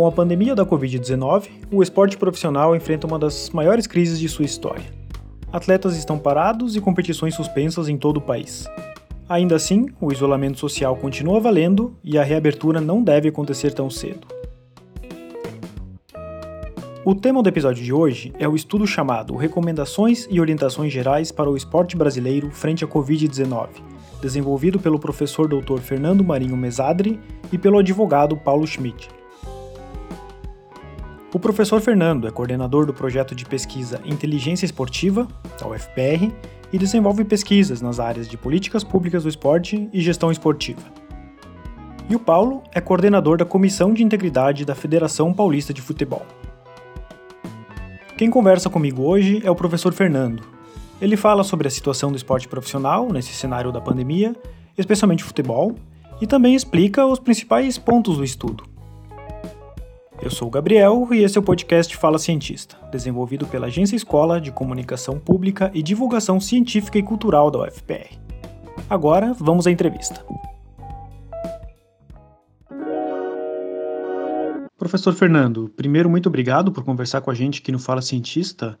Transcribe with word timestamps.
Com 0.00 0.06
a 0.06 0.12
pandemia 0.12 0.54
da 0.54 0.64
Covid-19, 0.64 1.50
o 1.70 1.82
esporte 1.82 2.16
profissional 2.16 2.74
enfrenta 2.74 3.06
uma 3.06 3.18
das 3.18 3.50
maiores 3.50 3.86
crises 3.86 4.18
de 4.18 4.30
sua 4.30 4.46
história. 4.46 4.86
Atletas 5.52 5.94
estão 5.94 6.18
parados 6.18 6.74
e 6.74 6.80
competições 6.80 7.34
suspensas 7.34 7.86
em 7.86 7.98
todo 7.98 8.16
o 8.16 8.20
país. 8.22 8.66
Ainda 9.28 9.56
assim, 9.56 9.88
o 10.00 10.10
isolamento 10.10 10.58
social 10.58 10.96
continua 10.96 11.38
valendo 11.38 11.94
e 12.02 12.16
a 12.16 12.24
reabertura 12.24 12.80
não 12.80 13.04
deve 13.04 13.28
acontecer 13.28 13.74
tão 13.74 13.90
cedo. 13.90 14.26
O 17.04 17.14
tema 17.14 17.42
do 17.42 17.50
episódio 17.50 17.84
de 17.84 17.92
hoje 17.92 18.32
é 18.38 18.48
o 18.48 18.56
estudo 18.56 18.86
chamado 18.86 19.36
Recomendações 19.36 20.26
e 20.30 20.40
Orientações 20.40 20.90
Gerais 20.90 21.30
para 21.30 21.50
o 21.50 21.58
Esporte 21.58 21.94
Brasileiro 21.94 22.50
frente 22.50 22.86
à 22.86 22.88
Covid-19, 22.88 23.68
desenvolvido 24.22 24.80
pelo 24.80 24.98
professor 24.98 25.46
Dr. 25.46 25.78
Fernando 25.80 26.24
Marinho 26.24 26.56
Mesadri 26.56 27.20
e 27.52 27.58
pelo 27.58 27.78
advogado 27.78 28.34
Paulo 28.34 28.66
Schmidt. 28.66 29.19
O 31.32 31.38
professor 31.38 31.80
Fernando 31.80 32.26
é 32.26 32.30
coordenador 32.32 32.84
do 32.84 32.92
projeto 32.92 33.36
de 33.36 33.44
pesquisa 33.44 34.00
Inteligência 34.04 34.66
Esportiva, 34.66 35.28
da 35.60 35.68
UFPR, 35.68 36.28
e 36.72 36.78
desenvolve 36.78 37.22
pesquisas 37.24 37.80
nas 37.80 38.00
áreas 38.00 38.28
de 38.28 38.36
políticas 38.36 38.82
públicas 38.82 39.22
do 39.22 39.28
esporte 39.28 39.88
e 39.92 40.00
gestão 40.00 40.32
esportiva. 40.32 40.82
E 42.08 42.16
o 42.16 42.18
Paulo 42.18 42.64
é 42.72 42.80
coordenador 42.80 43.36
da 43.36 43.44
Comissão 43.44 43.94
de 43.94 44.02
Integridade 44.02 44.64
da 44.64 44.74
Federação 44.74 45.32
Paulista 45.32 45.72
de 45.72 45.80
Futebol. 45.80 46.26
Quem 48.16 48.28
conversa 48.28 48.68
comigo 48.68 49.04
hoje 49.04 49.40
é 49.44 49.50
o 49.50 49.54
professor 49.54 49.92
Fernando. 49.92 50.42
Ele 51.00 51.16
fala 51.16 51.44
sobre 51.44 51.68
a 51.68 51.70
situação 51.70 52.10
do 52.10 52.16
esporte 52.16 52.48
profissional 52.48 53.08
nesse 53.08 53.32
cenário 53.34 53.70
da 53.70 53.80
pandemia, 53.80 54.34
especialmente 54.76 55.22
futebol, 55.22 55.76
e 56.20 56.26
também 56.26 56.56
explica 56.56 57.06
os 57.06 57.20
principais 57.20 57.78
pontos 57.78 58.16
do 58.16 58.24
estudo. 58.24 58.69
Eu 60.22 60.30
sou 60.30 60.48
o 60.48 60.50
Gabriel 60.50 61.08
e 61.12 61.22
esse 61.22 61.38
é 61.38 61.40
o 61.40 61.42
podcast 61.42 61.96
Fala 61.96 62.18
Cientista, 62.18 62.76
desenvolvido 62.92 63.46
pela 63.46 63.68
Agência 63.68 63.96
Escola 63.96 64.38
de 64.38 64.52
Comunicação 64.52 65.18
Pública 65.18 65.70
e 65.72 65.82
Divulgação 65.82 66.38
Científica 66.38 66.98
e 66.98 67.02
Cultural 67.02 67.50
da 67.50 67.60
UFPR. 67.60 68.18
Agora, 68.88 69.32
vamos 69.32 69.66
à 69.66 69.70
entrevista. 69.70 70.22
Professor 74.76 75.14
Fernando, 75.14 75.72
primeiro, 75.74 76.10
muito 76.10 76.28
obrigado 76.28 76.70
por 76.70 76.84
conversar 76.84 77.22
com 77.22 77.30
a 77.30 77.34
gente 77.34 77.62
aqui 77.62 77.72
no 77.72 77.78
Fala 77.78 78.02
Cientista. 78.02 78.78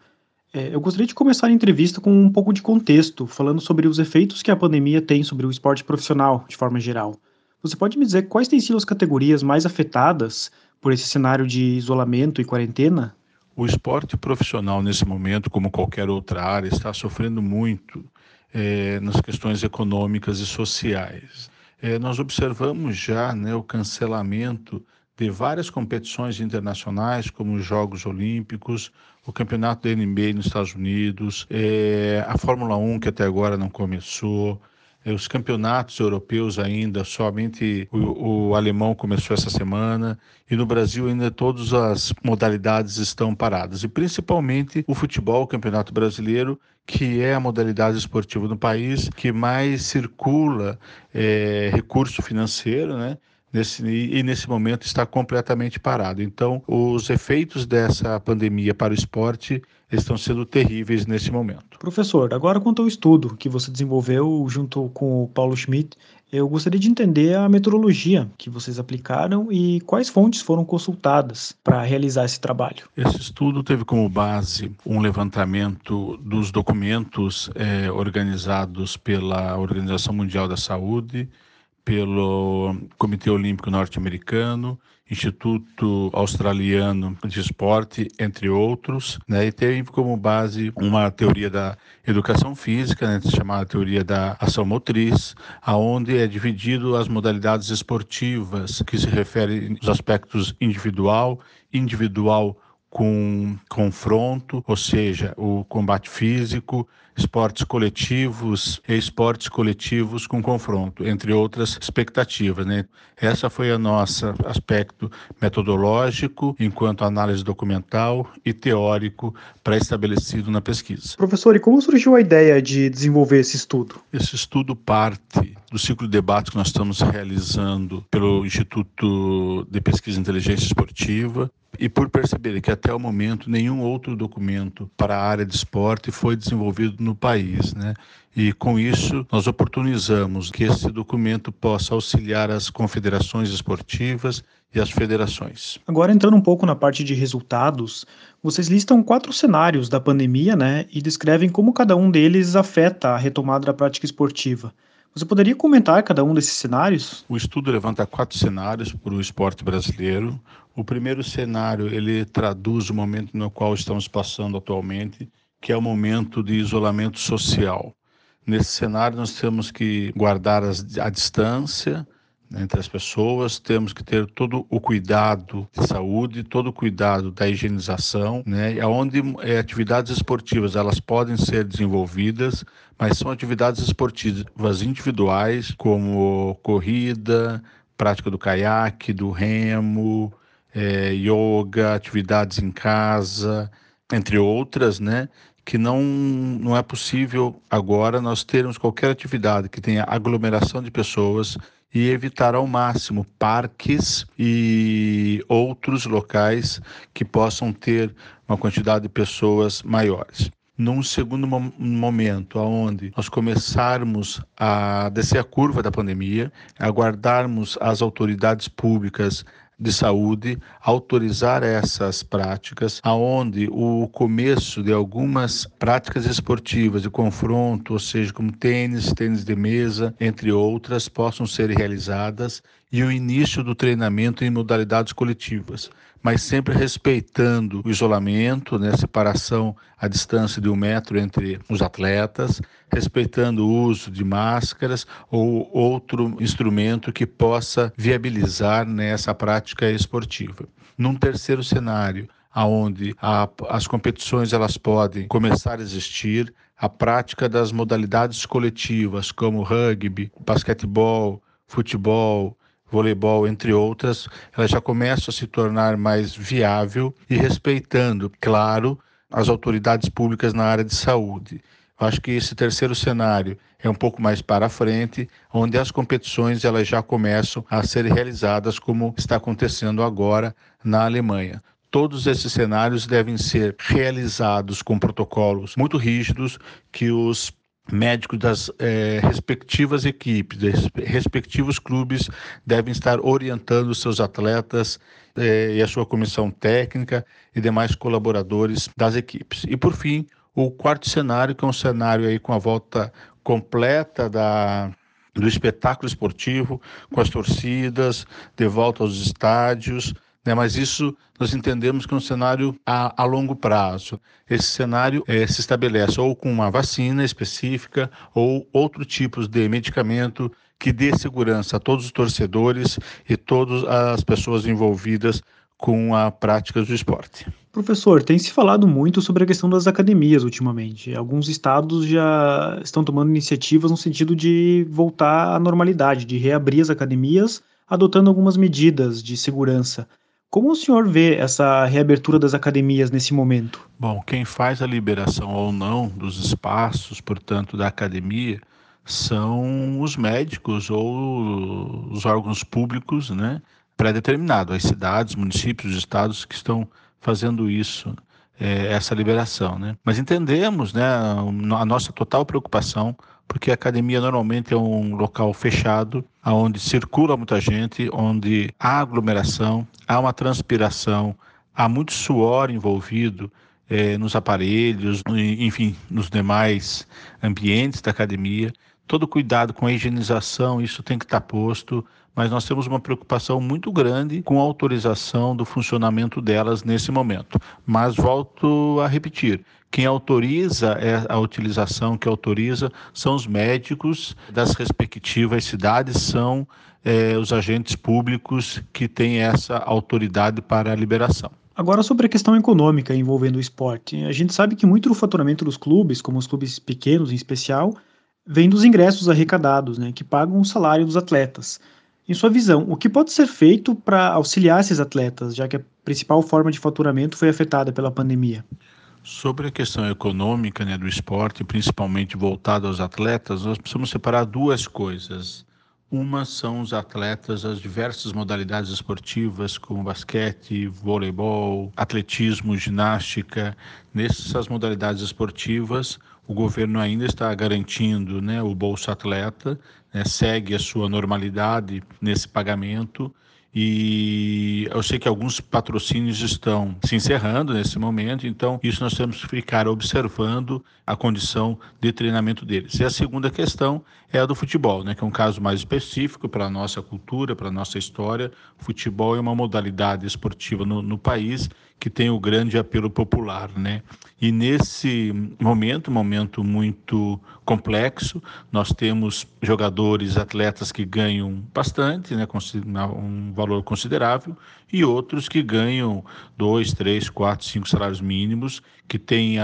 É, 0.52 0.74
eu 0.74 0.80
gostaria 0.80 1.06
de 1.06 1.14
começar 1.14 1.46
a 1.46 1.50
entrevista 1.50 2.02
com 2.02 2.12
um 2.12 2.30
pouco 2.30 2.52
de 2.52 2.60
contexto, 2.60 3.26
falando 3.26 3.62
sobre 3.62 3.88
os 3.88 3.98
efeitos 3.98 4.42
que 4.42 4.50
a 4.50 4.56
pandemia 4.56 5.00
tem 5.00 5.22
sobre 5.22 5.46
o 5.46 5.50
esporte 5.50 5.84
profissional, 5.84 6.44
de 6.46 6.56
forma 6.56 6.78
geral. 6.78 7.14
Você 7.62 7.76
pode 7.76 7.98
me 7.98 8.04
dizer 8.04 8.28
quais 8.28 8.48
têm 8.48 8.60
sido 8.60 8.76
as 8.76 8.84
categorias 8.84 9.42
mais 9.42 9.64
afetadas 9.64 10.50
por 10.80 10.92
esse 10.92 11.06
cenário 11.06 11.46
de 11.46 11.62
isolamento 11.62 12.40
e 12.40 12.44
quarentena? 12.44 13.14
O 13.54 13.66
esporte 13.66 14.16
profissional, 14.16 14.82
nesse 14.82 15.04
momento, 15.04 15.50
como 15.50 15.70
qualquer 15.70 16.08
outra 16.08 16.42
área, 16.42 16.68
está 16.68 16.92
sofrendo 16.92 17.42
muito 17.42 18.04
é, 18.52 18.98
nas 19.00 19.20
questões 19.20 19.62
econômicas 19.62 20.38
e 20.38 20.46
sociais. 20.46 21.50
É, 21.82 21.98
nós 21.98 22.18
observamos 22.18 22.96
já 22.96 23.34
né, 23.34 23.54
o 23.54 23.62
cancelamento 23.62 24.82
de 25.16 25.28
várias 25.28 25.68
competições 25.68 26.40
internacionais, 26.40 27.28
como 27.28 27.54
os 27.54 27.64
Jogos 27.64 28.06
Olímpicos, 28.06 28.90
o 29.26 29.32
Campeonato 29.32 29.86
da 29.86 29.94
NBA 29.94 30.32
nos 30.34 30.46
Estados 30.46 30.74
Unidos, 30.74 31.46
é, 31.50 32.24
a 32.26 32.38
Fórmula 32.38 32.76
1, 32.76 33.00
que 33.00 33.08
até 33.10 33.24
agora 33.24 33.56
não 33.58 33.68
começou, 33.68 34.60
os 35.06 35.26
campeonatos 35.26 35.98
europeus 35.98 36.58
ainda, 36.58 37.04
somente 37.04 37.88
o, 37.90 38.48
o, 38.48 38.54
alemão 38.54 38.94
começou 38.94 39.34
essa 39.34 39.48
semana, 39.48 40.18
e 40.50 40.56
no 40.56 40.66
Brasil 40.66 41.08
ainda 41.08 41.30
todas 41.30 41.72
as 41.72 42.12
modalidades 42.22 42.98
estão 42.98 43.34
paradas, 43.34 43.82
e 43.82 43.88
principalmente 43.88 44.84
o 44.86 44.94
futebol, 44.94 45.42
o 45.42 45.46
Campeonato 45.46 45.92
Brasileiro, 45.92 46.60
que 46.86 47.20
é 47.20 47.34
a 47.34 47.40
modalidade 47.40 47.96
esportiva 47.96 48.46
no 48.46 48.58
país 48.58 49.08
que 49.08 49.32
mais 49.32 49.82
circula 49.82 50.78
é, 51.14 51.70
recurso 51.72 52.20
financeiro, 52.20 52.96
né? 52.96 53.16
Nesse, 53.52 53.84
e 53.84 54.22
nesse 54.22 54.48
momento 54.48 54.86
está 54.86 55.04
completamente 55.04 55.80
parado. 55.80 56.22
Então, 56.22 56.62
os 56.68 57.10
efeitos 57.10 57.66
dessa 57.66 58.20
pandemia 58.20 58.72
para 58.72 58.92
o 58.92 58.94
esporte 58.94 59.60
estão 59.90 60.16
sendo 60.16 60.44
terríveis 60.44 61.06
nesse 61.06 61.30
momento. 61.30 61.78
Professor, 61.78 62.32
agora 62.32 62.60
quanto 62.60 62.82
ao 62.82 62.88
estudo 62.88 63.36
que 63.36 63.48
você 63.48 63.70
desenvolveu 63.70 64.46
junto 64.48 64.88
com 64.90 65.24
o 65.24 65.28
Paulo 65.28 65.56
Schmidt, 65.56 65.96
eu 66.32 66.48
gostaria 66.48 66.78
de 66.78 66.88
entender 66.88 67.34
a 67.34 67.48
metodologia 67.48 68.30
que 68.38 68.48
vocês 68.48 68.78
aplicaram 68.78 69.50
e 69.50 69.80
quais 69.80 70.08
fontes 70.08 70.40
foram 70.40 70.64
consultadas 70.64 71.56
para 71.64 71.82
realizar 71.82 72.24
esse 72.24 72.38
trabalho. 72.40 72.88
Esse 72.96 73.16
estudo 73.16 73.64
teve 73.64 73.84
como 73.84 74.08
base 74.08 74.70
um 74.86 75.00
levantamento 75.00 76.16
dos 76.18 76.52
documentos 76.52 77.50
eh, 77.56 77.90
organizados 77.90 78.96
pela 78.96 79.58
Organização 79.58 80.14
Mundial 80.14 80.46
da 80.46 80.56
Saúde, 80.56 81.28
pelo 81.84 82.76
Comitê 82.96 83.28
Olímpico 83.28 83.68
Norte-Americano, 83.68 84.78
Instituto 85.10 86.10
Australiano 86.12 87.16
de 87.26 87.40
Esporte, 87.40 88.08
entre 88.18 88.48
outros, 88.48 89.18
né, 89.26 89.46
e 89.46 89.52
teve 89.52 89.84
como 89.84 90.16
base 90.16 90.72
uma 90.76 91.10
teoria 91.10 91.50
da 91.50 91.76
educação 92.06 92.54
física, 92.54 93.08
né, 93.08 93.20
chamada 93.20 93.66
teoria 93.66 94.04
da 94.04 94.36
ação 94.38 94.64
motriz, 94.64 95.34
aonde 95.60 96.16
é 96.16 96.26
dividido 96.26 96.96
as 96.96 97.08
modalidades 97.08 97.70
esportivas 97.70 98.82
que 98.86 98.96
se 98.96 99.08
referem 99.08 99.76
aos 99.80 99.88
aspectos 99.88 100.54
individual, 100.60 101.40
individual 101.72 102.56
com 102.90 103.56
confronto, 103.68 104.64
ou 104.66 104.76
seja, 104.76 105.32
o 105.36 105.64
combate 105.64 106.10
físico, 106.10 106.88
esportes 107.16 107.64
coletivos 107.64 108.80
e 108.88 108.96
esportes 108.96 109.48
coletivos 109.48 110.26
com 110.26 110.42
confronto, 110.42 111.06
entre 111.06 111.32
outras 111.32 111.78
expectativas. 111.80 112.66
Né? 112.66 112.84
Essa 113.16 113.48
foi 113.48 113.70
a 113.70 113.78
nossa 113.78 114.34
aspecto 114.44 115.10
metodológico, 115.40 116.56
enquanto 116.58 117.04
análise 117.04 117.44
documental 117.44 118.28
e 118.44 118.52
teórico 118.52 119.34
pré-estabelecido 119.62 120.50
na 120.50 120.60
pesquisa. 120.60 121.16
Professor, 121.16 121.54
e 121.54 121.60
como 121.60 121.80
surgiu 121.80 122.16
a 122.16 122.20
ideia 122.20 122.60
de 122.60 122.90
desenvolver 122.90 123.38
esse 123.38 123.56
estudo? 123.56 124.00
Esse 124.12 124.34
estudo 124.34 124.74
parte 124.74 125.54
do 125.70 125.78
ciclo 125.78 126.08
de 126.08 126.12
debate 126.12 126.50
que 126.50 126.56
nós 126.56 126.66
estamos 126.68 127.00
realizando 127.00 128.04
pelo 128.10 128.44
Instituto 128.44 129.64
de 129.70 129.80
Pesquisa 129.80 130.18
e 130.18 130.20
Inteligência 130.20 130.66
Esportiva, 130.66 131.50
e 131.80 131.88
por 131.88 132.10
perceber 132.10 132.60
que 132.60 132.70
até 132.70 132.92
o 132.92 132.98
momento 132.98 133.50
nenhum 133.50 133.80
outro 133.80 134.14
documento 134.14 134.88
para 134.98 135.16
a 135.16 135.22
área 135.22 135.46
de 135.46 135.54
esporte 135.54 136.12
foi 136.12 136.36
desenvolvido 136.36 137.02
no 137.02 137.14
país, 137.14 137.72
né? 137.72 137.94
E 138.36 138.52
com 138.52 138.78
isso 138.78 139.26
nós 139.32 139.46
oportunizamos 139.46 140.50
que 140.50 140.64
esse 140.64 140.90
documento 140.90 141.50
possa 141.50 141.94
auxiliar 141.94 142.50
as 142.50 142.68
confederações 142.68 143.48
esportivas 143.48 144.44
e 144.74 144.78
as 144.78 144.90
federações. 144.90 145.78
Agora 145.86 146.12
entrando 146.12 146.36
um 146.36 146.40
pouco 146.40 146.66
na 146.66 146.76
parte 146.76 147.02
de 147.02 147.14
resultados, 147.14 148.04
vocês 148.42 148.68
listam 148.68 149.02
quatro 149.02 149.32
cenários 149.32 149.88
da 149.88 149.98
pandemia, 149.98 150.54
né, 150.54 150.84
e 150.92 151.00
descrevem 151.00 151.48
como 151.48 151.72
cada 151.72 151.96
um 151.96 152.10
deles 152.10 152.54
afeta 152.54 153.08
a 153.08 153.16
retomada 153.16 153.66
da 153.66 153.74
prática 153.74 154.04
esportiva. 154.04 154.72
Você 155.14 155.24
poderia 155.24 155.56
comentar 155.56 156.02
cada 156.04 156.22
um 156.22 156.32
desses 156.32 156.52
cenários? 156.52 157.24
O 157.28 157.36
estudo 157.36 157.70
levanta 157.70 158.06
quatro 158.06 158.38
cenários 158.38 158.92
para 158.92 159.12
o 159.12 159.20
esporte 159.20 159.64
brasileiro. 159.64 160.40
O 160.74 160.84
primeiro 160.84 161.24
cenário 161.24 161.88
ele 161.88 162.24
traduz 162.24 162.90
o 162.90 162.94
momento 162.94 163.36
no 163.36 163.50
qual 163.50 163.74
estamos 163.74 164.06
passando 164.06 164.56
atualmente, 164.56 165.28
que 165.60 165.72
é 165.72 165.76
o 165.76 165.82
momento 165.82 166.44
de 166.44 166.54
isolamento 166.54 167.18
social. 167.18 167.92
Nesse 168.46 168.70
cenário 168.70 169.16
nós 169.16 169.38
temos 169.38 169.72
que 169.72 170.12
guardar 170.16 170.62
a 170.64 171.10
distância, 171.10 172.06
entre 172.56 172.80
as 172.80 172.88
pessoas, 172.88 173.58
temos 173.58 173.92
que 173.92 174.02
ter 174.02 174.26
todo 174.26 174.66
o 174.68 174.80
cuidado 174.80 175.68
de 175.72 175.86
saúde, 175.86 176.42
todo 176.42 176.68
o 176.68 176.72
cuidado 176.72 177.30
da 177.30 177.48
higienização, 177.48 178.42
né, 178.44 178.84
onde 178.84 179.22
é, 179.42 179.58
atividades 179.58 180.12
esportivas 180.12 180.74
elas 180.74 180.98
podem 180.98 181.36
ser 181.36 181.64
desenvolvidas, 181.64 182.64
mas 182.98 183.18
são 183.18 183.30
atividades 183.30 183.80
esportivas 183.82 184.82
individuais, 184.82 185.72
como 185.72 186.58
corrida, 186.62 187.62
prática 187.96 188.30
do 188.30 188.38
caiaque, 188.38 189.12
do 189.12 189.30
remo, 189.30 190.32
é, 190.74 191.12
yoga, 191.12 191.94
atividades 191.94 192.58
em 192.58 192.70
casa, 192.70 193.70
entre 194.12 194.38
outras, 194.38 194.98
né? 194.98 195.28
que 195.64 195.78
não, 195.78 196.02
não 196.02 196.76
é 196.76 196.82
possível 196.82 197.62
agora 197.70 198.20
nós 198.20 198.42
termos 198.42 198.76
qualquer 198.76 199.10
atividade 199.10 199.68
que 199.68 199.80
tenha 199.80 200.04
aglomeração 200.08 200.82
de 200.82 200.90
pessoas 200.90 201.56
e 201.92 202.08
evitar 202.08 202.54
ao 202.54 202.66
máximo 202.66 203.26
parques 203.38 204.24
e 204.38 205.44
outros 205.48 206.06
locais 206.06 206.80
que 207.12 207.24
possam 207.24 207.72
ter 207.72 208.14
uma 208.48 208.56
quantidade 208.56 209.02
de 209.02 209.08
pessoas 209.08 209.82
maiores. 209.82 210.50
Num 210.78 211.02
segundo 211.02 211.46
momento, 211.46 212.58
onde 212.58 213.12
nós 213.14 213.28
começarmos 213.28 214.40
a 214.56 215.10
descer 215.10 215.38
a 215.38 215.44
curva 215.44 215.82
da 215.82 215.90
pandemia, 215.90 216.50
aguardarmos 216.78 217.76
as 217.82 218.00
autoridades 218.00 218.66
públicas 218.66 219.44
de 219.80 219.92
saúde 219.92 220.58
autorizar 220.82 221.62
essas 221.62 222.22
práticas, 222.22 223.00
aonde 223.02 223.66
o 223.72 224.06
começo 224.08 224.82
de 224.82 224.92
algumas 224.92 225.64
práticas 225.78 226.26
esportivas 226.26 227.02
de 227.02 227.08
confronto, 227.08 227.94
ou 227.94 227.98
seja, 227.98 228.32
como 228.32 228.52
tênis, 228.52 229.12
tênis 229.14 229.42
de 229.42 229.56
mesa, 229.56 230.14
entre 230.20 230.52
outras, 230.52 231.08
possam 231.08 231.46
ser 231.46 231.70
realizadas 231.70 232.62
e 232.92 233.02
o 233.02 233.10
início 233.10 233.62
do 233.62 233.74
treinamento 233.74 234.44
em 234.44 234.50
modalidades 234.50 235.12
coletivas, 235.12 235.90
mas 236.22 236.42
sempre 236.42 236.74
respeitando 236.74 237.82
o 237.84 237.90
isolamento, 237.90 238.78
né, 238.78 238.96
separação, 238.96 239.74
a 239.98 240.06
distância 240.06 240.60
de 240.60 240.68
um 240.68 240.76
metro 240.76 241.18
entre 241.18 241.58
os 241.68 241.82
atletas, 241.82 242.60
respeitando 242.92 243.66
o 243.66 243.82
uso 243.84 244.10
de 244.10 244.24
máscaras 244.24 245.06
ou 245.30 245.70
outro 245.72 246.36
instrumento 246.40 247.12
que 247.12 247.26
possa 247.26 247.92
viabilizar 247.96 248.86
nessa 248.86 249.34
prática 249.34 249.90
esportiva. 249.90 250.68
Num 250.96 251.14
terceiro 251.14 251.64
cenário, 251.64 252.28
aonde 252.52 253.14
as 253.68 253.86
competições 253.86 254.52
elas 254.52 254.76
podem 254.76 255.28
começar 255.28 255.78
a 255.78 255.82
existir, 255.82 256.52
a 256.76 256.88
prática 256.88 257.48
das 257.48 257.72
modalidades 257.72 258.46
coletivas 258.46 259.30
como 259.30 259.62
rugby, 259.62 260.32
basquetebol, 260.40 261.42
futebol, 261.66 262.56
voleibol, 262.90 263.46
entre 263.46 263.72
outras, 263.72 264.28
ela 264.56 264.66
já 264.66 264.80
começa 264.80 265.30
a 265.30 265.34
se 265.34 265.46
tornar 265.46 265.96
mais 265.96 266.34
viável 266.34 267.14
e 267.28 267.36
respeitando, 267.36 268.30
claro, 268.40 268.98
as 269.32 269.48
autoridades 269.48 270.08
públicas 270.08 270.52
na 270.52 270.64
área 270.64 270.84
de 270.84 270.94
saúde. 270.94 271.62
Eu 272.00 272.06
acho 272.06 272.20
que 272.20 272.30
esse 272.30 272.54
terceiro 272.54 272.94
cenário 272.94 273.58
é 273.78 273.88
um 273.88 273.94
pouco 273.94 274.20
mais 274.20 274.40
para 274.40 274.68
frente, 274.68 275.28
onde 275.52 275.78
as 275.78 275.90
competições 275.90 276.64
elas 276.64 276.88
já 276.88 277.02
começam 277.02 277.64
a 277.70 277.82
ser 277.82 278.06
realizadas 278.06 278.78
como 278.78 279.14
está 279.16 279.36
acontecendo 279.36 280.02
agora 280.02 280.54
na 280.82 281.04
Alemanha. 281.04 281.62
Todos 281.90 282.26
esses 282.26 282.52
cenários 282.52 283.06
devem 283.06 283.36
ser 283.36 283.74
realizados 283.78 284.80
com 284.80 284.98
protocolos 284.98 285.74
muito 285.76 285.96
rígidos 285.96 286.58
que 286.92 287.10
os 287.10 287.52
médicos 287.92 288.38
das 288.38 288.70
eh, 288.78 289.20
respectivas 289.22 290.04
equipes, 290.04 290.58
dos 290.58 290.88
respectivos 290.94 291.78
clubes, 291.78 292.28
devem 292.66 292.92
estar 292.92 293.20
orientando 293.20 293.94
seus 293.94 294.20
atletas 294.20 294.98
eh, 295.36 295.74
e 295.76 295.82
a 295.82 295.86
sua 295.86 296.06
comissão 296.06 296.50
técnica 296.50 297.24
e 297.54 297.60
demais 297.60 297.94
colaboradores 297.94 298.88
das 298.96 299.16
equipes. 299.16 299.64
E 299.68 299.76
por 299.76 299.94
fim, 299.94 300.26
o 300.54 300.70
quarto 300.70 301.08
cenário, 301.08 301.54
que 301.54 301.64
é 301.64 301.68
um 301.68 301.72
cenário 301.72 302.26
aí 302.26 302.38
com 302.38 302.52
a 302.52 302.58
volta 302.58 303.12
completa 303.42 304.28
da 304.28 304.90
do 305.32 305.46
espetáculo 305.46 306.08
esportivo, 306.08 306.82
com 307.12 307.20
as 307.20 307.30
torcidas, 307.30 308.26
de 308.56 308.66
volta 308.66 309.04
aos 309.04 309.14
estádios, 309.16 310.12
né? 310.44 310.54
mas 310.54 310.76
isso 310.76 311.16
nós 311.38 311.54
entendemos 311.54 312.06
que 312.06 312.14
é 312.14 312.16
um 312.16 312.20
cenário 312.20 312.78
a, 312.84 313.22
a 313.22 313.24
longo 313.24 313.56
prazo. 313.56 314.20
Esse 314.48 314.66
cenário 314.66 315.24
é, 315.26 315.46
se 315.46 315.60
estabelece 315.60 316.20
ou 316.20 316.34
com 316.36 316.50
uma 316.50 316.70
vacina 316.70 317.24
específica 317.24 318.10
ou 318.34 318.66
outro 318.72 319.04
tipo 319.04 319.46
de 319.46 319.68
medicamento 319.68 320.50
que 320.78 320.92
dê 320.92 321.16
segurança 321.16 321.76
a 321.76 321.80
todos 321.80 322.06
os 322.06 322.12
torcedores 322.12 322.98
e 323.28 323.36
todas 323.36 323.84
as 323.84 324.24
pessoas 324.24 324.66
envolvidas 324.66 325.42
com 325.76 326.14
a 326.14 326.30
prática 326.30 326.82
do 326.82 326.94
esporte. 326.94 327.46
Professor, 327.72 328.22
tem 328.22 328.38
se 328.38 328.50
falado 328.50 328.86
muito 328.86 329.22
sobre 329.22 329.44
a 329.44 329.46
questão 329.46 329.70
das 329.70 329.86
academias 329.86 330.42
ultimamente. 330.42 331.14
Alguns 331.14 331.48
estados 331.48 332.04
já 332.04 332.78
estão 332.82 333.04
tomando 333.04 333.30
iniciativas 333.30 333.90
no 333.90 333.96
sentido 333.96 334.34
de 334.34 334.86
voltar 334.90 335.54
à 335.54 335.60
normalidade, 335.60 336.24
de 336.24 336.36
reabrir 336.36 336.80
as 336.80 336.90
academias, 336.90 337.62
adotando 337.88 338.28
algumas 338.28 338.56
medidas 338.56 339.22
de 339.22 339.36
segurança. 339.36 340.08
Como 340.50 340.72
o 340.72 340.74
senhor 340.74 341.08
vê 341.08 341.36
essa 341.36 341.84
reabertura 341.84 342.36
das 342.36 342.54
academias 342.54 343.08
nesse 343.08 343.32
momento? 343.32 343.88
Bom, 343.96 344.20
quem 344.20 344.44
faz 344.44 344.82
a 344.82 344.86
liberação 344.86 345.54
ou 345.54 345.70
não 345.70 346.08
dos 346.08 346.44
espaços, 346.44 347.20
portanto, 347.20 347.76
da 347.76 347.86
academia, 347.86 348.60
são 349.04 350.00
os 350.00 350.16
médicos 350.16 350.90
ou 350.90 352.10
os 352.10 352.26
órgãos 352.26 352.64
públicos, 352.64 353.30
né, 353.30 353.62
pré-determinados, 353.96 354.74
as 354.74 354.82
cidades, 354.82 355.36
municípios, 355.36 355.94
estados 355.94 356.44
que 356.44 356.56
estão 356.56 356.88
fazendo 357.20 357.70
isso, 357.70 358.12
é, 358.58 358.92
essa 358.92 359.14
liberação, 359.14 359.78
né? 359.78 359.96
Mas 360.04 360.18
entendemos, 360.18 360.92
né, 360.92 361.04
a 361.04 361.84
nossa 361.84 362.12
total 362.12 362.44
preocupação 362.44 363.16
porque 363.50 363.72
a 363.72 363.74
academia 363.74 364.20
normalmente 364.20 364.72
é 364.72 364.76
um 364.76 365.16
local 365.16 365.52
fechado, 365.52 366.24
onde 366.46 366.78
circula 366.78 367.36
muita 367.36 367.60
gente, 367.60 368.08
onde 368.12 368.72
há 368.78 369.00
aglomeração, 369.00 369.84
há 370.06 370.20
uma 370.20 370.32
transpiração, 370.32 371.34
há 371.74 371.88
muito 371.88 372.12
suor 372.12 372.70
envolvido 372.70 373.50
eh, 373.88 374.16
nos 374.16 374.36
aparelhos, 374.36 375.24
enfim, 375.58 375.96
nos 376.08 376.30
demais 376.30 377.08
ambientes 377.42 378.00
da 378.00 378.12
academia. 378.12 378.72
Todo 379.08 379.26
cuidado 379.26 379.74
com 379.74 379.84
a 379.84 379.92
higienização, 379.92 380.80
isso 380.80 381.02
tem 381.02 381.18
que 381.18 381.24
estar 381.24 381.40
posto, 381.40 382.06
mas 382.36 382.52
nós 382.52 382.64
temos 382.64 382.86
uma 382.86 383.00
preocupação 383.00 383.60
muito 383.60 383.90
grande 383.90 384.42
com 384.42 384.60
a 384.60 384.62
autorização 384.62 385.56
do 385.56 385.64
funcionamento 385.64 386.40
delas 386.40 386.84
nesse 386.84 387.10
momento. 387.10 387.58
Mas 387.84 388.14
volto 388.14 389.00
a 389.00 389.08
repetir, 389.08 389.64
quem 389.90 390.06
autoriza 390.06 390.92
é 390.92 391.26
a 391.28 391.38
utilização, 391.38 392.16
que 392.16 392.28
autoriza 392.28 392.92
são 393.12 393.34
os 393.34 393.46
médicos 393.46 394.36
das 394.52 394.72
respectivas 394.74 395.64
cidades, 395.64 396.22
são 396.22 396.66
é, 397.04 397.36
os 397.36 397.52
agentes 397.52 397.96
públicos 397.96 398.80
que 398.92 399.08
têm 399.08 399.38
essa 399.38 399.78
autoridade 399.78 400.62
para 400.62 400.92
a 400.92 400.94
liberação. 400.94 401.50
Agora, 401.74 402.02
sobre 402.02 402.26
a 402.26 402.28
questão 402.28 402.54
econômica 402.54 403.14
envolvendo 403.14 403.56
o 403.56 403.60
esporte, 403.60 404.22
a 404.24 404.32
gente 404.32 404.52
sabe 404.52 404.76
que 404.76 404.86
muito 404.86 405.08
do 405.08 405.14
faturamento 405.14 405.64
dos 405.64 405.76
clubes, 405.76 406.20
como 406.20 406.38
os 406.38 406.46
clubes 406.46 406.78
pequenos 406.78 407.32
em 407.32 407.34
especial, 407.34 407.96
vem 408.46 408.68
dos 408.68 408.84
ingressos 408.84 409.28
arrecadados, 409.28 409.96
né, 409.98 410.12
que 410.12 410.22
pagam 410.22 410.60
o 410.60 410.64
salário 410.64 411.06
dos 411.06 411.16
atletas. 411.16 411.80
Em 412.28 412.34
sua 412.34 412.50
visão, 412.50 412.86
o 412.88 412.96
que 412.96 413.08
pode 413.08 413.32
ser 413.32 413.46
feito 413.46 413.94
para 413.94 414.28
auxiliar 414.28 414.80
esses 414.80 415.00
atletas, 415.00 415.54
já 415.54 415.66
que 415.66 415.76
a 415.76 415.80
principal 416.04 416.42
forma 416.42 416.70
de 416.70 416.78
faturamento 416.78 417.36
foi 417.36 417.48
afetada 417.48 417.92
pela 417.92 418.10
pandemia? 418.10 418.64
Sobre 419.22 419.68
a 419.68 419.70
questão 419.70 420.08
econômica 420.08 420.82
né, 420.82 420.96
do 420.96 421.06
esporte, 421.06 421.62
principalmente 421.62 422.38
voltado 422.38 422.86
aos 422.86 423.00
atletas, 423.00 423.66
nós 423.66 423.76
precisamos 423.76 424.08
separar 424.08 424.44
duas 424.44 424.86
coisas. 424.86 425.66
Uma 426.10 426.46
são 426.46 426.80
os 426.80 426.94
atletas 426.94 427.62
das 427.62 427.80
diversas 427.80 428.32
modalidades 428.32 428.90
esportivas, 428.90 429.76
como 429.76 430.02
basquete, 430.02 430.86
voleibol, 430.86 431.92
atletismo, 431.96 432.76
ginástica. 432.78 433.76
Nessas 434.12 434.68
modalidades 434.68 435.22
esportivas, 435.22 436.18
o 436.46 436.54
governo 436.54 436.98
ainda 436.98 437.26
está 437.26 437.54
garantindo 437.54 438.40
né, 438.40 438.62
o 438.62 438.74
Bolsa 438.74 439.12
Atleta, 439.12 439.78
né, 440.14 440.24
segue 440.24 440.74
a 440.74 440.78
sua 440.78 441.10
normalidade 441.10 442.02
nesse 442.22 442.48
pagamento 442.48 443.32
e 443.72 444.88
eu 444.90 445.00
sei 445.02 445.18
que 445.18 445.28
alguns 445.28 445.60
patrocínios 445.60 446.40
estão 446.40 446.96
se 447.04 447.14
encerrando 447.14 447.72
nesse 447.72 447.98
momento, 448.00 448.44
então 448.46 448.80
isso 448.82 449.02
nós 449.02 449.14
temos 449.14 449.40
que 449.40 449.48
ficar 449.48 449.86
observando 449.86 450.84
a 451.06 451.14
condição 451.14 451.78
de 452.00 452.12
treinamento 452.12 452.66
deles. 452.66 452.98
E 452.98 453.04
a 453.04 453.10
segunda 453.10 453.48
questão 453.48 454.04
é 454.32 454.40
a 454.40 454.46
do 454.46 454.56
futebol, 454.56 455.04
né, 455.04 455.14
que 455.14 455.22
é 455.22 455.26
um 455.26 455.30
caso 455.30 455.60
mais 455.60 455.80
específico 455.80 456.48
para 456.48 456.66
a 456.66 456.70
nossa 456.70 457.00
cultura, 457.00 457.54
para 457.54 457.68
a 457.68 457.72
nossa 457.72 457.96
história. 457.96 458.50
O 458.80 458.84
futebol 458.84 459.36
é 459.36 459.40
uma 459.40 459.54
modalidade 459.54 460.26
esportiva 460.26 460.84
no, 460.84 461.00
no 461.00 461.16
país 461.16 461.68
que 462.00 462.08
tem 462.08 462.30
o 462.30 462.40
grande 462.40 462.78
apelo 462.78 463.10
popular, 463.10 463.70
né? 463.76 464.02
E 464.40 464.50
nesse 464.50 465.34
momento, 465.60 466.10
momento 466.10 466.64
muito 466.64 467.38
complexo, 467.62 468.42
nós 468.72 468.90
temos 468.90 469.46
jogadores, 469.60 470.38
atletas 470.38 470.90
que 470.90 471.04
ganham 471.04 471.62
bastante, 471.74 472.34
né, 472.34 472.46
um 473.14 473.52
valor 473.52 473.82
considerável, 473.82 474.56
e 474.90 475.04
outros 475.04 475.46
que 475.46 475.62
ganham 475.62 476.24
dois, 476.56 476.94
três, 476.94 477.28
quatro, 477.28 477.66
cinco 477.66 477.86
salários 477.86 478.22
mínimos, 478.22 478.80
que 479.06 479.18
têm 479.18 479.58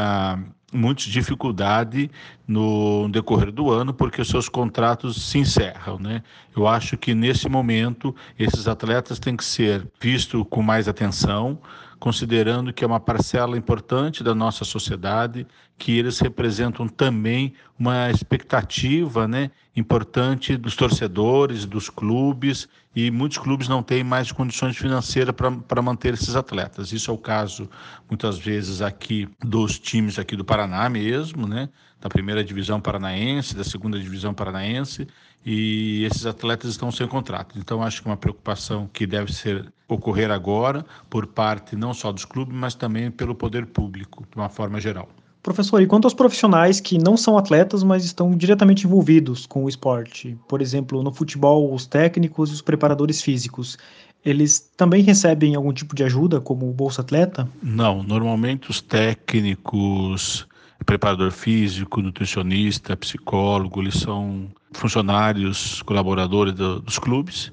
muita 0.72 1.04
dificuldade 1.04 2.10
no 2.46 3.08
decorrer 3.08 3.50
do 3.50 3.70
ano 3.70 3.94
porque 3.94 4.20
os 4.20 4.28
seus 4.28 4.48
contratos 4.48 5.30
se 5.30 5.38
encerram, 5.38 5.98
né? 5.98 6.22
Eu 6.54 6.66
acho 6.68 6.98
que 6.98 7.14
nesse 7.14 7.48
momento 7.48 8.14
esses 8.38 8.68
atletas 8.68 9.18
têm 9.18 9.36
que 9.36 9.44
ser 9.44 9.86
vistos 9.98 10.44
com 10.50 10.60
mais 10.62 10.86
atenção, 10.86 11.58
considerando 11.98 12.72
que 12.72 12.84
é 12.84 12.86
uma 12.86 13.00
parcela 13.00 13.56
importante 13.56 14.22
da 14.22 14.34
nossa 14.34 14.64
sociedade, 14.64 15.46
que 15.78 15.96
eles 15.98 16.18
representam 16.18 16.86
também 16.88 17.54
uma 17.78 18.10
expectativa 18.10 19.26
né, 19.26 19.50
importante 19.74 20.56
dos 20.56 20.76
torcedores, 20.76 21.64
dos 21.66 21.88
clubes, 21.88 22.68
e 22.94 23.10
muitos 23.10 23.38
clubes 23.38 23.68
não 23.68 23.82
têm 23.82 24.02
mais 24.02 24.32
condições 24.32 24.76
financeiras 24.76 25.34
para 25.68 25.82
manter 25.82 26.14
esses 26.14 26.34
atletas. 26.34 26.92
Isso 26.92 27.10
é 27.10 27.14
o 27.14 27.18
caso, 27.18 27.68
muitas 28.08 28.38
vezes, 28.38 28.80
aqui 28.80 29.28
dos 29.44 29.78
times 29.78 30.18
aqui 30.18 30.34
do 30.34 30.44
Paraná 30.44 30.88
mesmo, 30.88 31.46
né? 31.46 31.68
da 32.00 32.08
primeira 32.08 32.44
divisão 32.44 32.80
paranaense, 32.80 33.56
da 33.56 33.64
segunda 33.64 33.98
divisão 33.98 34.32
paranaense, 34.32 35.08
e 35.46 36.04
esses 36.04 36.26
atletas 36.26 36.70
estão 36.70 36.90
sem 36.90 37.06
contrato. 37.06 37.56
Então, 37.56 37.80
acho 37.80 38.02
que 38.02 38.08
é 38.08 38.10
uma 38.10 38.16
preocupação 38.16 38.90
que 38.92 39.06
deve 39.06 39.32
ser 39.32 39.72
ocorrer 39.88 40.32
agora 40.32 40.84
por 41.08 41.28
parte 41.28 41.76
não 41.76 41.94
só 41.94 42.10
dos 42.10 42.24
clubes, 42.24 42.56
mas 42.56 42.74
também 42.74 43.12
pelo 43.12 43.32
poder 43.32 43.66
público, 43.66 44.26
de 44.28 44.36
uma 44.36 44.48
forma 44.48 44.80
geral. 44.80 45.08
Professor, 45.44 45.80
e 45.80 45.86
quanto 45.86 46.06
aos 46.06 46.14
profissionais 46.14 46.80
que 46.80 46.98
não 46.98 47.16
são 47.16 47.38
atletas, 47.38 47.84
mas 47.84 48.04
estão 48.04 48.36
diretamente 48.36 48.84
envolvidos 48.84 49.46
com 49.46 49.62
o 49.62 49.68
esporte? 49.68 50.36
Por 50.48 50.60
exemplo, 50.60 51.00
no 51.04 51.12
futebol, 51.12 51.72
os 51.72 51.86
técnicos 51.86 52.50
e 52.50 52.54
os 52.54 52.60
preparadores 52.60 53.22
físicos. 53.22 53.78
Eles 54.24 54.58
também 54.76 55.04
recebem 55.04 55.54
algum 55.54 55.72
tipo 55.72 55.94
de 55.94 56.02
ajuda, 56.02 56.40
como 56.40 56.68
o 56.68 56.72
Bolsa 56.72 57.02
Atleta? 57.02 57.48
Não, 57.62 58.02
normalmente 58.02 58.68
os 58.68 58.80
técnicos, 58.80 60.48
preparador 60.84 61.30
físico, 61.30 62.00
nutricionista, 62.00 62.96
psicólogo, 62.96 63.80
eles 63.80 63.94
são 63.94 64.48
funcionários, 64.72 65.82
colaboradores 65.82 66.52
do, 66.54 66.80
dos 66.80 66.98
clubes, 66.98 67.52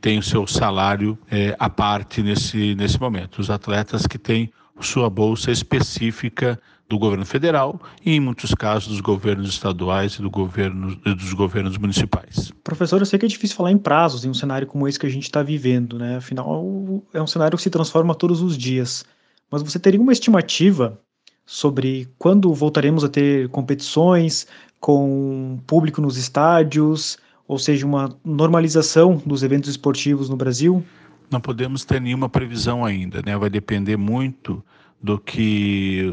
têm 0.00 0.18
o 0.18 0.22
seu 0.22 0.46
salário 0.46 1.18
é, 1.30 1.54
à 1.58 1.70
parte 1.70 2.22
nesse, 2.22 2.74
nesse 2.74 3.00
momento. 3.00 3.38
Os 3.38 3.50
atletas 3.50 4.06
que 4.06 4.18
têm 4.18 4.52
sua 4.80 5.08
bolsa 5.08 5.50
específica 5.50 6.58
do 6.88 6.98
governo 6.98 7.24
federal 7.24 7.80
e, 8.04 8.16
em 8.16 8.20
muitos 8.20 8.54
casos, 8.54 8.88
dos 8.88 9.00
governos 9.00 9.48
estaduais 9.48 10.14
e 10.14 10.22
do 10.22 10.30
governo, 10.30 10.94
dos 10.96 11.32
governos 11.32 11.78
municipais. 11.78 12.52
Professor, 12.62 13.00
eu 13.00 13.06
sei 13.06 13.18
que 13.18 13.24
é 13.24 13.28
difícil 13.28 13.56
falar 13.56 13.70
em 13.70 13.78
prazos 13.78 14.24
em 14.24 14.28
um 14.28 14.34
cenário 14.34 14.66
como 14.66 14.86
esse 14.86 14.98
que 14.98 15.06
a 15.06 15.10
gente 15.10 15.24
está 15.24 15.42
vivendo, 15.42 15.98
né? 15.98 16.16
Afinal, 16.16 17.02
é 17.14 17.22
um 17.22 17.26
cenário 17.26 17.56
que 17.56 17.62
se 17.62 17.70
transforma 17.70 18.14
todos 18.14 18.42
os 18.42 18.58
dias. 18.58 19.04
Mas 19.50 19.62
você 19.62 19.78
teria 19.78 20.00
uma 20.00 20.12
estimativa 20.12 20.98
sobre 21.44 22.08
quando 22.18 22.52
voltaremos 22.54 23.04
a 23.04 23.08
ter 23.08 23.48
competições 23.48 24.46
com 24.80 25.60
público 25.66 26.00
nos 26.00 26.16
estádios, 26.16 27.18
ou 27.46 27.58
seja, 27.58 27.86
uma 27.86 28.16
normalização 28.24 29.20
dos 29.24 29.42
eventos 29.42 29.70
esportivos 29.70 30.28
no 30.28 30.36
Brasil? 30.36 30.84
Não 31.30 31.40
podemos 31.40 31.84
ter 31.84 32.00
nenhuma 32.00 32.28
previsão 32.28 32.84
ainda, 32.84 33.22
né? 33.24 33.36
Vai 33.36 33.50
depender 33.50 33.96
muito 33.96 34.62
do 35.02 35.18
que 35.18 36.12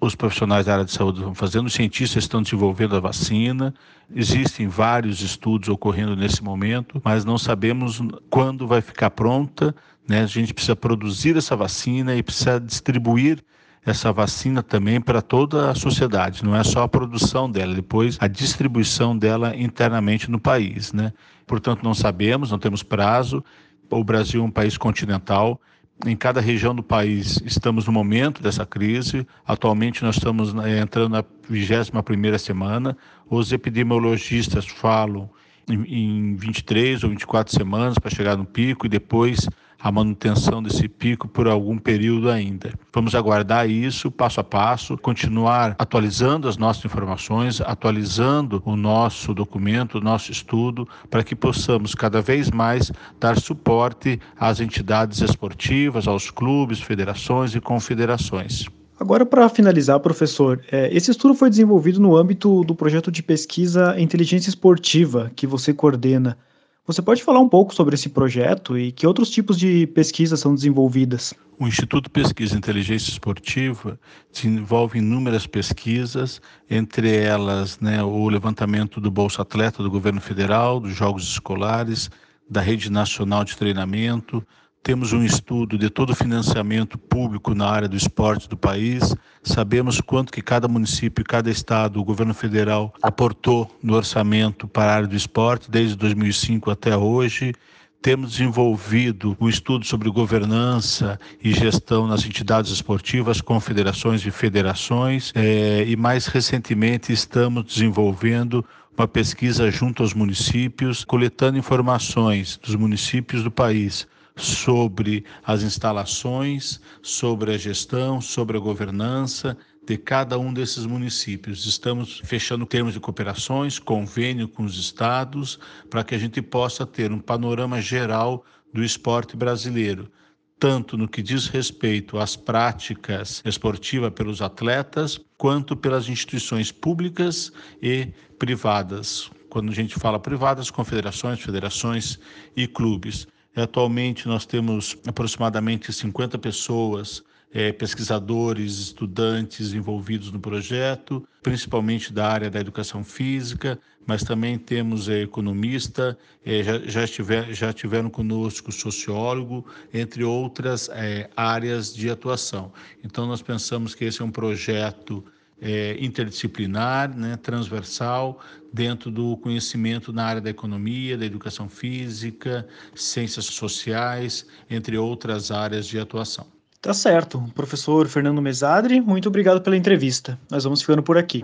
os 0.00 0.14
profissionais 0.14 0.66
da 0.66 0.74
área 0.74 0.84
de 0.84 0.92
saúde 0.92 1.18
estão 1.18 1.34
fazendo, 1.34 1.66
os 1.66 1.74
cientistas 1.74 2.24
estão 2.24 2.42
desenvolvendo 2.42 2.96
a 2.96 3.00
vacina, 3.00 3.74
existem 4.14 4.68
vários 4.68 5.20
estudos 5.20 5.68
ocorrendo 5.68 6.14
nesse 6.14 6.42
momento, 6.42 7.00
mas 7.04 7.24
não 7.24 7.38
sabemos 7.38 8.00
quando 8.28 8.66
vai 8.66 8.80
ficar 8.80 9.10
pronta. 9.10 9.74
Né? 10.06 10.20
A 10.20 10.26
gente 10.26 10.54
precisa 10.54 10.76
produzir 10.76 11.36
essa 11.36 11.56
vacina 11.56 12.14
e 12.14 12.22
precisa 12.22 12.60
distribuir 12.60 13.42
essa 13.86 14.12
vacina 14.12 14.64
também 14.64 15.00
para 15.00 15.22
toda 15.22 15.70
a 15.70 15.74
sociedade, 15.74 16.44
não 16.44 16.56
é 16.56 16.64
só 16.64 16.82
a 16.82 16.88
produção 16.88 17.48
dela, 17.48 17.72
depois 17.72 18.18
a 18.20 18.26
distribuição 18.26 19.16
dela 19.16 19.56
internamente 19.56 20.28
no 20.28 20.40
país. 20.40 20.92
Né? 20.92 21.12
Portanto, 21.46 21.84
não 21.84 21.94
sabemos, 21.94 22.50
não 22.50 22.58
temos 22.58 22.82
prazo. 22.82 23.44
O 23.88 24.02
Brasil 24.02 24.42
é 24.42 24.44
um 24.44 24.50
país 24.50 24.76
continental, 24.76 25.60
em 26.04 26.16
cada 26.16 26.40
região 26.40 26.74
do 26.74 26.82
país 26.82 27.40
estamos 27.44 27.86
no 27.86 27.92
momento 27.92 28.42
dessa 28.42 28.66
crise. 28.66 29.26
Atualmente 29.46 30.02
nós 30.02 30.16
estamos 30.16 30.52
né, 30.52 30.80
entrando 30.80 31.12
na 31.12 31.22
21ª 31.50 32.38
semana. 32.38 32.96
Os 33.30 33.52
epidemiologistas 33.52 34.66
falam 34.66 35.30
em 35.68 36.36
23 36.36 37.02
ou 37.02 37.10
24 37.10 37.52
semanas 37.54 37.98
para 37.98 38.10
chegar 38.10 38.36
no 38.36 38.44
pico 38.44 38.84
e 38.84 38.88
depois 38.88 39.48
a 39.80 39.92
manutenção 39.92 40.62
desse 40.62 40.88
pico 40.88 41.28
por 41.28 41.46
algum 41.46 41.78
período 41.78 42.30
ainda. 42.30 42.72
Vamos 42.92 43.14
aguardar 43.14 43.68
isso 43.68 44.10
passo 44.10 44.40
a 44.40 44.44
passo, 44.44 44.96
continuar 44.98 45.74
atualizando 45.78 46.48
as 46.48 46.56
nossas 46.56 46.84
informações, 46.84 47.60
atualizando 47.60 48.62
o 48.64 48.76
nosso 48.76 49.34
documento, 49.34 49.98
o 49.98 50.00
nosso 50.00 50.32
estudo, 50.32 50.88
para 51.10 51.22
que 51.22 51.34
possamos 51.34 51.94
cada 51.94 52.20
vez 52.20 52.50
mais 52.50 52.90
dar 53.20 53.38
suporte 53.38 54.20
às 54.38 54.60
entidades 54.60 55.20
esportivas, 55.20 56.08
aos 56.08 56.30
clubes, 56.30 56.80
federações 56.80 57.54
e 57.54 57.60
confederações. 57.60 58.66
Agora, 58.98 59.26
para 59.26 59.46
finalizar, 59.50 60.00
professor, 60.00 60.62
é, 60.72 60.88
esse 60.94 61.10
estudo 61.10 61.34
foi 61.34 61.50
desenvolvido 61.50 62.00
no 62.00 62.16
âmbito 62.16 62.64
do 62.64 62.74
projeto 62.74 63.10
de 63.10 63.22
pesquisa 63.22 63.94
Inteligência 64.00 64.48
Esportiva, 64.48 65.30
que 65.36 65.46
você 65.46 65.74
coordena. 65.74 66.38
Você 66.86 67.02
pode 67.02 67.24
falar 67.24 67.40
um 67.40 67.48
pouco 67.48 67.74
sobre 67.74 67.96
esse 67.96 68.08
projeto 68.08 68.78
e 68.78 68.92
que 68.92 69.08
outros 69.08 69.28
tipos 69.28 69.58
de 69.58 69.88
pesquisas 69.88 70.38
são 70.38 70.54
desenvolvidas? 70.54 71.34
O 71.58 71.66
Instituto 71.66 72.08
Pesquisa 72.08 72.56
Inteligência 72.56 73.10
Esportiva 73.10 73.98
desenvolve 74.32 74.98
inúmeras 75.00 75.48
pesquisas, 75.48 76.40
entre 76.70 77.16
elas 77.16 77.80
né, 77.80 78.00
o 78.04 78.28
levantamento 78.28 79.00
do 79.00 79.10
Bolsa 79.10 79.42
Atleta 79.42 79.82
do 79.82 79.90
governo 79.90 80.20
federal, 80.20 80.78
dos 80.78 80.94
Jogos 80.94 81.24
Escolares, 81.24 82.08
da 82.48 82.60
Rede 82.60 82.88
Nacional 82.88 83.42
de 83.42 83.56
Treinamento, 83.56 84.46
temos 84.86 85.12
um 85.12 85.24
estudo 85.24 85.76
de 85.76 85.90
todo 85.90 86.10
o 86.10 86.14
financiamento 86.14 86.96
público 86.96 87.56
na 87.56 87.68
área 87.68 87.88
do 87.88 87.96
esporte 87.96 88.48
do 88.48 88.56
país, 88.56 89.16
sabemos 89.42 90.00
quanto 90.00 90.32
que 90.32 90.40
cada 90.40 90.68
município 90.68 91.24
cada 91.24 91.50
estado, 91.50 91.98
o 91.98 92.04
governo 92.04 92.32
federal 92.32 92.94
aportou 93.02 93.68
no 93.82 93.94
orçamento 93.94 94.68
para 94.68 94.92
a 94.92 94.94
área 94.94 95.08
do 95.08 95.16
esporte 95.16 95.68
desde 95.68 95.96
2005 95.96 96.70
até 96.70 96.96
hoje. 96.96 97.52
Temos 98.00 98.30
desenvolvido 98.30 99.36
um 99.40 99.48
estudo 99.48 99.84
sobre 99.84 100.08
governança 100.08 101.18
e 101.42 101.52
gestão 101.52 102.06
nas 102.06 102.24
entidades 102.24 102.70
esportivas, 102.70 103.40
confederações 103.40 104.24
e 104.24 104.30
federações, 104.30 105.32
é, 105.34 105.84
e 105.84 105.96
mais 105.96 106.26
recentemente 106.26 107.12
estamos 107.12 107.64
desenvolvendo 107.64 108.64
uma 108.96 109.08
pesquisa 109.08 109.68
junto 109.68 110.04
aos 110.04 110.14
municípios, 110.14 111.04
coletando 111.04 111.58
informações 111.58 112.56
dos 112.62 112.76
municípios 112.76 113.42
do 113.42 113.50
país 113.50 114.06
sobre 114.36 115.24
as 115.44 115.62
instalações, 115.62 116.80
sobre 117.02 117.54
a 117.54 117.58
gestão, 117.58 118.20
sobre 118.20 118.56
a 118.56 118.60
governança 118.60 119.56
de 119.86 119.96
cada 119.96 120.38
um 120.38 120.52
desses 120.52 120.84
municípios. 120.84 121.64
Estamos 121.64 122.20
fechando 122.24 122.66
termos 122.66 122.92
de 122.92 123.00
cooperações, 123.00 123.78
convênio 123.78 124.48
com 124.48 124.64
os 124.64 124.76
estados, 124.76 125.58
para 125.88 126.02
que 126.02 126.14
a 126.14 126.18
gente 126.18 126.42
possa 126.42 126.84
ter 126.84 127.12
um 127.12 127.20
panorama 127.20 127.80
geral 127.80 128.44
do 128.74 128.82
esporte 128.82 129.36
brasileiro, 129.36 130.10
tanto 130.58 130.98
no 130.98 131.08
que 131.08 131.22
diz 131.22 131.46
respeito 131.46 132.18
às 132.18 132.34
práticas 132.34 133.42
esportivas 133.44 134.12
pelos 134.12 134.42
atletas, 134.42 135.18
quanto 135.38 135.76
pelas 135.76 136.08
instituições 136.08 136.72
públicas 136.72 137.52
e 137.80 138.08
privadas. 138.38 139.30
Quando 139.48 139.70
a 139.70 139.74
gente 139.74 139.94
fala 139.94 140.18
privadas, 140.18 140.70
confederações, 140.70 141.40
federações 141.40 142.18
e 142.56 142.66
clubes. 142.66 143.26
Atualmente 143.56 144.28
nós 144.28 144.44
temos 144.44 144.98
aproximadamente 145.06 145.90
50 145.90 146.36
pessoas, 146.36 147.24
é, 147.50 147.72
pesquisadores, 147.72 148.78
estudantes 148.78 149.72
envolvidos 149.72 150.30
no 150.30 150.38
projeto, 150.38 151.26
principalmente 151.42 152.12
da 152.12 152.30
área 152.30 152.50
da 152.50 152.60
educação 152.60 153.02
física, 153.02 153.80
mas 154.06 154.22
também 154.22 154.58
temos 154.58 155.08
é, 155.08 155.22
economista, 155.22 156.18
é, 156.44 156.62
já, 156.62 156.78
já, 156.80 157.04
estiver, 157.04 157.54
já 157.54 157.72
tiveram 157.72 158.10
conosco 158.10 158.70
sociólogo, 158.70 159.66
entre 159.92 160.22
outras 160.22 160.90
é, 160.90 161.30
áreas 161.34 161.94
de 161.94 162.10
atuação. 162.10 162.70
Então 163.02 163.26
nós 163.26 163.40
pensamos 163.40 163.94
que 163.94 164.04
esse 164.04 164.20
é 164.20 164.24
um 164.24 164.30
projeto 164.30 165.24
é, 165.60 165.96
interdisciplinar, 166.00 167.16
né, 167.16 167.36
transversal, 167.36 168.40
dentro 168.72 169.10
do 169.10 169.36
conhecimento 169.38 170.12
na 170.12 170.24
área 170.24 170.40
da 170.40 170.50
economia, 170.50 171.16
da 171.16 171.24
educação 171.24 171.68
física, 171.68 172.66
ciências 172.94 173.46
sociais, 173.46 174.46
entre 174.68 174.98
outras 174.98 175.50
áreas 175.50 175.86
de 175.86 175.98
atuação. 175.98 176.46
Tá 176.80 176.92
certo. 176.92 177.42
Professor 177.54 178.06
Fernando 178.06 178.40
Mesadri, 178.40 179.00
muito 179.00 179.28
obrigado 179.28 179.60
pela 179.60 179.76
entrevista. 179.76 180.38
Nós 180.50 180.64
vamos 180.64 180.82
ficando 180.82 181.02
por 181.02 181.16
aqui. 181.16 181.42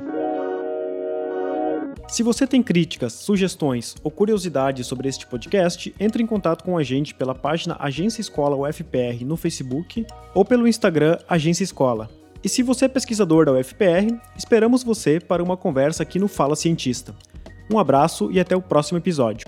Se 2.07 2.23
você 2.23 2.47
tem 2.47 2.63
críticas, 2.63 3.15
sugestões 3.15 3.97
ou 4.05 4.11
curiosidades 4.11 4.87
sobre 4.87 5.09
este 5.09 5.27
podcast, 5.27 5.95
entre 5.99 6.23
em 6.23 6.27
contato 6.27 6.63
com 6.63 6.77
a 6.77 6.83
gente 6.83 7.15
pela 7.15 7.35
página 7.35 7.77
Agência 7.81 8.21
Escola 8.21 8.55
UFPR 8.55 9.25
no 9.25 9.37
Facebook 9.37 10.05
ou 10.35 10.45
pelo 10.45 10.69
Instagram 10.69 11.19
Agência 11.27 11.65
Escola. 11.65 12.22
E 12.45 12.49
se 12.49 12.63
você 12.63 12.87
é 12.87 12.89
pesquisador 12.89 13.47
da 13.47 13.53
UFPR, 13.53 14.19
esperamos 14.37 14.83
você 14.83 15.21
para 15.21 15.43
uma 15.43 15.57
conversa 15.57 16.03
aqui 16.03 16.19
no 16.19 16.27
Fala 16.27 16.57
Cientista. 16.57 17.15
Um 17.73 17.79
abraço 17.79 18.31
e 18.33 18.41
até 18.41 18.57
o 18.57 18.61
próximo 18.61 18.99
episódio. 18.99 19.47